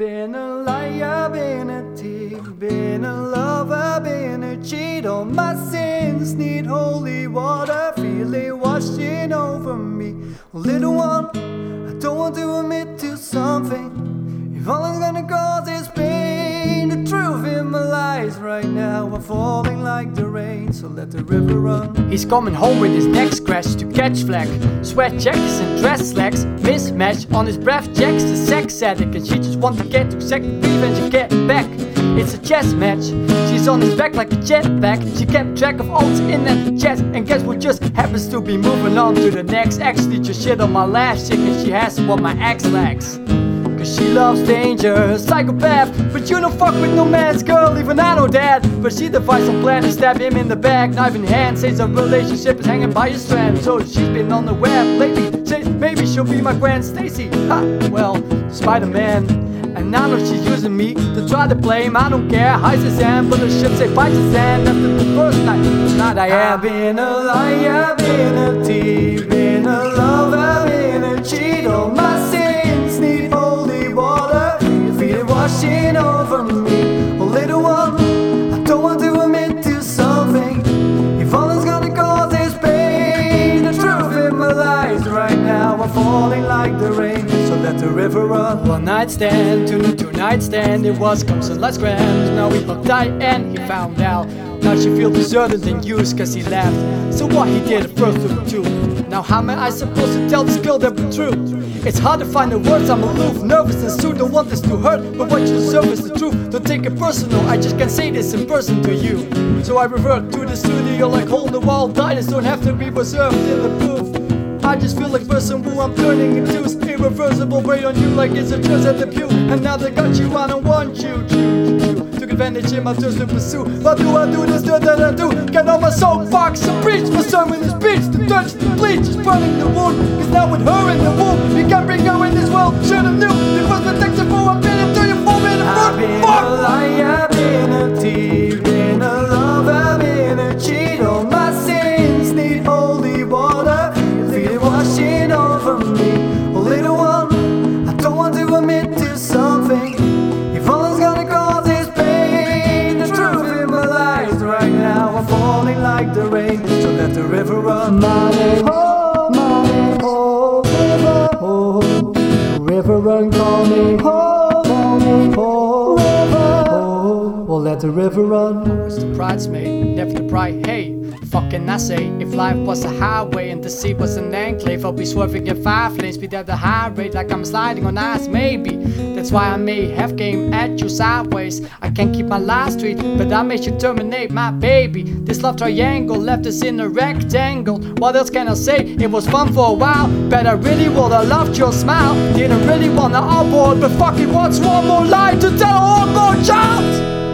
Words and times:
Been 0.00 0.34
a 0.34 0.54
liar, 0.54 1.28
been 1.28 1.68
a 1.68 1.94
thief, 1.94 2.58
been 2.58 3.04
a 3.04 3.20
lover, 3.20 4.00
been 4.02 4.42
a 4.42 4.56
cheat. 4.64 5.04
All 5.04 5.26
my 5.26 5.54
sins 5.70 6.32
need 6.32 6.64
holy 6.64 7.26
water, 7.26 7.92
feel 7.96 8.32
it 8.32 8.56
washing 8.56 9.30
over 9.34 9.76
me. 9.76 10.36
Little 10.54 10.94
one, 10.94 11.26
I 11.36 11.92
don't 11.98 12.16
want 12.16 12.34
to 12.36 12.60
admit 12.60 12.98
to 13.00 13.18
something. 13.18 14.56
If 14.58 14.66
all 14.66 14.82
I'm 14.84 15.00
gonna 15.00 15.28
cause 15.28 15.68
is 15.68 15.88
pain, 15.88 16.88
the 16.88 17.04
truth 17.06 17.46
in 17.46 17.70
my 17.70 17.84
lies 17.84 18.38
right 18.38 18.64
now 18.64 19.14
are 19.14 19.20
falling 19.20 19.82
like 19.82 20.14
the 20.14 20.26
rain. 20.26 20.39
So 20.72 20.86
let 20.86 21.10
the 21.10 21.24
river 21.24 21.58
run. 21.58 22.10
He's 22.10 22.24
coming 22.24 22.54
home 22.54 22.78
with 22.78 22.92
his 22.92 23.06
neck 23.06 23.32
scratched 23.32 23.80
to 23.80 23.90
catch 23.90 24.22
flack. 24.22 24.46
Sweat 24.84 25.18
jackets 25.18 25.58
and 25.58 25.80
dress 25.80 26.10
slacks, 26.10 26.44
mismatch 26.44 27.32
on 27.34 27.46
his 27.46 27.58
breath 27.58 27.92
jacks. 27.92 28.22
The 28.22 28.36
sex 28.36 28.80
addict, 28.80 29.14
and 29.16 29.26
she 29.26 29.34
just 29.36 29.58
want 29.58 29.78
to 29.78 29.84
get 29.84 30.10
to 30.12 30.20
second 30.20 30.62
revenge 30.62 30.98
and 30.98 31.10
get 31.10 31.30
back. 31.48 31.66
It's 32.18 32.34
a 32.34 32.38
chess 32.38 32.72
match. 32.72 33.04
She's 33.50 33.66
on 33.66 33.80
his 33.80 33.94
back 33.96 34.14
like 34.14 34.32
a 34.32 34.36
jetpack. 34.36 35.18
She 35.18 35.26
kept 35.26 35.58
track 35.58 35.80
of 35.80 35.90
all 35.90 36.02
that's 36.02 36.20
in 36.20 36.44
that 36.44 36.80
chest. 36.80 37.02
And 37.02 37.26
guess 37.26 37.42
what 37.42 37.58
just 37.58 37.82
happens 37.94 38.28
to 38.28 38.40
be 38.40 38.56
moving 38.56 38.96
on 38.96 39.16
to 39.16 39.30
the 39.30 39.42
next. 39.42 39.80
Actually, 39.80 40.20
just 40.20 40.42
shit 40.42 40.60
on 40.60 40.72
my 40.72 40.84
last 40.84 41.28
chick, 41.30 41.40
and 41.40 41.66
she 41.66 41.72
has 41.72 42.00
what 42.00 42.20
my 42.20 42.40
ex 42.40 42.64
lacks. 42.66 43.18
Cause 43.80 43.96
she 43.96 44.08
loves 44.08 44.42
danger, 44.42 45.16
psychopath 45.16 45.90
But 46.12 46.28
you 46.28 46.38
don't 46.38 46.54
fuck 46.58 46.74
with 46.74 46.94
no 46.94 47.06
man's 47.06 47.42
girl, 47.42 47.78
even 47.78 47.98
I 47.98 48.14
know 48.14 48.26
that 48.26 48.60
But 48.82 48.92
she 48.92 49.08
devised 49.08 49.46
some 49.46 49.62
plan 49.62 49.84
to 49.84 49.90
stab 49.90 50.20
him 50.20 50.36
in 50.36 50.48
the 50.48 50.56
back 50.56 50.90
Knife 50.90 51.14
in 51.14 51.24
hand, 51.24 51.58
says 51.58 51.80
our 51.80 51.88
relationship 51.88 52.60
is 52.60 52.66
hanging 52.66 52.92
by 52.92 53.08
a 53.08 53.18
strand 53.18 53.56
So 53.56 53.80
she's 53.80 54.10
been 54.10 54.30
on 54.32 54.44
the 54.44 54.52
web 54.52 54.98
lately 54.98 55.46
Says 55.46 55.66
maybe 55.66 56.04
she'll 56.04 56.24
be 56.24 56.42
my 56.42 56.52
Gwen 56.52 56.82
Stacy 56.82 57.28
Ha, 57.48 57.88
well, 57.90 58.16
Spider-Man 58.52 59.50
and 59.76 59.96
I 59.96 60.08
know 60.08 60.18
she's 60.18 60.44
using 60.46 60.76
me 60.76 60.94
to 60.94 61.26
try 61.28 61.46
to 61.46 61.54
blame. 61.54 61.96
I 61.96 62.08
don't 62.08 62.28
care. 62.28 62.52
Hides 62.52 62.82
his 62.82 63.00
hand, 63.00 63.30
but 63.30 63.38
the 63.38 63.48
ship 63.48 63.70
say 63.78 63.92
bites 63.94 64.16
his 64.16 64.34
hand. 64.34 64.68
After 64.68 64.94
the 64.94 65.04
first 65.14 65.38
night, 65.38 65.62
tonight 65.62 66.18
I. 66.18 66.52
I've 66.52 66.60
been 66.60 66.98
a 66.98 67.10
liar, 67.10 67.94
been 67.96 68.36
a 68.36 68.64
thief, 68.64 68.79
washing 75.60 75.96
over 75.96 76.42
me. 76.42 77.18
Oh, 77.18 77.24
little 77.24 77.62
one, 77.62 77.96
I 78.52 78.62
don't 78.64 78.82
want 78.82 79.00
to 79.00 79.20
admit 79.20 79.62
to 79.64 79.82
something. 79.82 80.60
If 81.20 81.34
all 81.34 81.50
it's 81.50 81.64
gonna 81.64 81.94
cause 81.94 82.30
this 82.30 82.54
pain, 82.58 83.64
the 83.64 83.72
truth 83.72 84.32
in 84.32 84.38
my 84.38 84.52
lies 84.52 85.06
right 85.08 85.38
now 85.38 85.80
are 85.80 85.88
falling 85.88 86.44
like 86.44 86.78
the 86.78 86.92
river 87.90 88.26
run. 88.26 88.66
One 88.66 88.84
night 88.84 89.10
stand, 89.10 89.68
two 89.68 89.94
two 89.96 90.12
night 90.12 90.42
stand, 90.42 90.86
it 90.86 90.98
was 90.98 91.22
comes 91.22 91.48
and 91.48 91.60
last 91.60 91.78
grand. 91.78 92.36
Now 92.36 92.50
he 92.50 92.64
both 92.64 92.86
died 92.86 93.22
and 93.22 93.58
he 93.58 93.64
found 93.66 94.00
out. 94.00 94.28
Now 94.62 94.76
she 94.76 94.94
feel 94.96 95.10
deserted 95.10 95.66
and 95.66 95.84
used 95.84 96.16
cause 96.16 96.34
he 96.34 96.42
left. 96.44 96.76
So 97.14 97.26
what 97.26 97.48
he 97.48 97.60
did 97.60 97.90
first 97.98 98.20
took 98.26 98.48
two. 98.48 98.62
Now 99.08 99.22
how 99.22 99.38
am 99.38 99.50
I 99.50 99.70
supposed 99.70 100.12
to 100.12 100.28
tell 100.28 100.44
this 100.44 100.56
girl 100.56 100.78
that 100.78 100.94
we're? 100.94 101.60
It's 101.82 101.98
hard 101.98 102.20
to 102.20 102.26
find 102.26 102.52
the 102.52 102.58
words, 102.58 102.90
I'm 102.90 103.02
aloof, 103.02 103.42
nervous 103.42 103.82
and 103.82 103.90
soon 103.90 104.18
don't 104.18 104.32
want 104.32 104.50
this 104.50 104.60
to 104.60 104.76
hurt. 104.76 105.16
But 105.16 105.30
what 105.30 105.40
you 105.40 105.46
deserve 105.46 105.86
is 105.86 106.06
the 106.06 106.14
truth. 106.14 106.50
Don't 106.50 106.66
take 106.66 106.84
it 106.84 106.98
personal, 106.98 107.40
I 107.48 107.56
just 107.56 107.78
can't 107.78 107.90
say 107.90 108.10
this 108.10 108.34
in 108.34 108.46
person 108.46 108.82
to 108.82 108.94
you. 108.94 109.64
So 109.64 109.78
I 109.78 109.86
revert 109.86 110.30
to 110.32 110.40
the 110.40 110.56
studio 110.56 111.08
like 111.08 111.26
hole 111.26 111.46
in 111.46 111.52
the 111.52 111.60
wall. 111.60 111.88
Diners 111.88 112.26
don't 112.26 112.44
have 112.44 112.62
to 112.64 112.74
be 112.74 112.90
preserved 112.90 113.36
in 113.36 113.62
the 113.62 113.68
booth. 113.68 114.19
I 114.62 114.76
just 114.76 114.98
feel 114.98 115.08
like 115.08 115.26
person 115.26 115.62
who 115.62 115.80
I'm 115.80 115.94
turning 115.94 116.36
into. 116.36 116.60
Irreversible 116.90 117.62
weight 117.62 117.84
on 117.84 117.98
you 118.00 118.08
like 118.08 118.32
it's 118.32 118.50
a 118.50 118.60
dress 118.60 118.84
at 118.84 118.98
the 118.98 119.06
pew. 119.06 119.28
And 119.28 119.62
now 119.62 119.76
they 119.76 119.90
got 119.90 120.16
you, 120.16 120.36
I 120.36 120.46
don't 120.46 120.64
want 120.64 120.96
you, 120.96 121.26
choo, 121.28 121.28
choo, 121.28 121.80
choo. 121.80 122.18
Took 122.18 122.30
advantage 122.30 122.72
in 122.72 122.84
my 122.84 122.94
thirst 122.94 123.18
to 123.18 123.26
pursue. 123.26 123.64
But 123.82 123.98
do 123.98 124.16
I 124.16 124.30
do 124.30 124.44
this 124.46 124.62
dirt 124.62 124.82
that 124.82 125.00
I 125.00 125.14
do? 125.14 125.30
Get 125.50 125.68
on 125.68 125.80
my 125.80 125.90
soapbox 125.90 126.64
and 126.66 126.82
preach 126.82 127.08
My 127.10 127.22
sermon 127.22 127.60
is 127.60 127.72
speech, 127.72 128.06
the 128.14 128.26
touch, 128.28 128.52
the 128.52 128.66
bleach 128.76 129.00
is 129.00 129.16
burning 129.16 129.58
the 129.58 129.66
wound 129.66 129.98
Cause 130.18 130.28
now 130.28 130.50
with 130.50 130.64
her 130.64 130.90
in 130.92 130.98
the 131.02 131.10
womb 131.10 131.54
We 131.54 131.68
can't 131.68 131.86
bring 131.86 132.04
her 132.04 132.24
in 132.26 132.34
this 132.34 132.48
world, 132.48 132.74
should've 132.86 133.18
knew 133.18 133.26
It 133.26 133.68
was 133.68 133.80
protection 133.82 134.28
for 134.28 134.50
a 134.50 134.54
minute 134.54 134.94
till 134.94 135.06
you 135.06 135.14
in 135.14 135.58
the 135.58 135.64
I've 135.64 135.96
been 135.96 136.22
a 136.22 136.50
liar, 136.62 137.28
been 137.30 137.72
a 137.72 137.89
over 145.70 145.84
me. 145.84 146.12
Oh, 146.54 146.60
little 146.60 146.96
one, 146.96 147.88
I 147.88 147.94
don't 147.94 148.16
want 148.16 148.34
to 148.34 148.54
admit 148.56 148.96
to 148.98 149.16
something. 149.16 149.94
If 150.54 150.68
all 150.68 150.84
it's 150.86 150.98
gonna 150.98 151.28
cause 151.28 151.68
is 151.68 151.88
pain, 151.90 152.98
the 152.98 153.06
truth 153.06 153.46
in 153.62 153.70
my 153.70 153.86
lies 153.86 154.42
right 154.42 154.72
now 154.72 155.16
are 155.16 155.26
falling 155.28 155.80
like 155.80 156.12
the 156.12 156.26
rain. 156.26 156.58
So 156.82 156.90
let 156.90 157.14
the 157.14 157.22
river 157.22 157.60
run. 157.60 158.00
Money, 158.00 158.62
oh, 158.66 159.30
money, 159.30 159.98
oh, 160.02 160.62
river, 160.64 161.28
oh, 161.40 162.58
river 162.58 162.98
run, 162.98 163.30
call 163.30 163.66
me, 163.66 163.96
oh, 164.00 164.62
call 164.64 164.98
me, 164.98 165.34
oh, 165.36 165.96
river, 165.96 166.64
oh, 166.68 167.44
well 167.46 167.60
let 167.60 167.78
the 167.80 167.90
river 167.90 168.22
run. 168.22 168.84
was 168.84 168.98
the 168.98 169.06
bridesmaid, 169.14 169.96
never 169.96 170.12
the 170.12 170.22
bride. 170.22 170.66
Hey, 170.66 170.99
fucking 171.30 171.68
I 171.68 171.76
say, 171.76 172.06
if 172.20 172.34
life 172.34 172.56
was 172.56 172.84
a 172.84 172.88
highway 172.88 173.50
and 173.50 173.62
the 173.62 173.70
sea 173.70 173.94
was 173.94 174.16
an 174.16 174.34
enclave, 174.34 174.84
I'll 174.84 174.92
be 174.92 175.04
swerving 175.04 175.46
in 175.46 175.62
five 175.62 175.96
lanes, 175.98 176.16
speed 176.16 176.34
at 176.34 176.46
the 176.46 176.56
high 176.56 176.88
rate 176.88 177.14
like 177.14 177.30
I'm 177.32 177.44
sliding 177.44 177.86
on 177.86 177.98
ice. 177.98 178.26
Maybe 178.28 178.76
that's 179.14 179.30
why 179.30 179.48
I 179.48 179.56
may 179.56 179.88
have 179.90 180.16
game 180.16 180.52
at 180.52 180.80
you 180.80 180.88
sideways. 180.88 181.66
I 181.82 181.90
can't 181.90 182.14
keep 182.14 182.26
my 182.26 182.38
lies 182.38 182.74
straight, 182.74 182.98
but 183.18 183.32
I 183.32 183.42
made 183.42 183.64
you 183.64 183.78
terminate 183.78 184.30
my 184.30 184.50
baby. 184.50 185.02
This 185.02 185.42
love 185.42 185.56
triangle 185.56 186.16
left 186.16 186.46
us 186.46 186.62
in 186.62 186.80
a 186.80 186.88
rectangle. 186.88 187.78
What 187.98 188.16
else 188.16 188.30
can 188.30 188.48
I 188.48 188.54
say? 188.54 188.78
It 188.98 189.10
was 189.10 189.26
fun 189.28 189.52
for 189.52 189.70
a 189.70 189.72
while, 189.72 190.08
but 190.28 190.46
I 190.46 190.52
really 190.52 190.88
would 190.88 191.12
have 191.12 191.28
loved 191.28 191.56
your 191.56 191.72
smile. 191.72 192.14
Didn't 192.34 192.66
really 192.66 192.88
wanna 192.88 193.18
aboard, 193.18 193.80
but 193.80 193.90
fuck 193.92 194.18
it, 194.18 194.28
what's 194.28 194.58
one 194.58 194.86
more 194.86 195.04
lie 195.04 195.34
to 195.36 195.58
tell 195.58 195.76
a 195.76 196.02
unborn 196.02 196.44
child? 196.44 197.29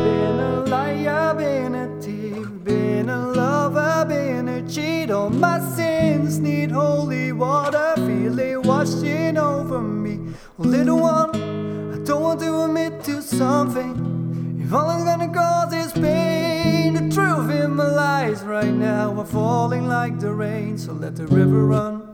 Little 10.58 11.00
one, 11.00 11.30
I 11.94 11.98
don't 12.04 12.22
want 12.22 12.41
to 12.41 12.64
admit 12.64 13.04
to 13.04 13.20
something. 13.22 14.60
If 14.62 14.72
all 14.72 14.88
I'm 14.88 15.04
gonna 15.04 15.32
cause 15.32 15.72
is 15.72 15.92
pain, 15.92 16.94
the 16.94 17.14
truth 17.14 17.50
in 17.50 17.76
my 17.76 17.88
lies 17.88 18.42
right 18.42 18.72
now 18.72 19.19
are 19.19 19.26
falling 19.26 19.86
like 19.86 20.19
the 20.19 20.32
rain. 20.32 20.78
So 20.78 20.92
let 20.92 21.16
the 21.16 21.26
river 21.26 21.66
run. 21.66 22.06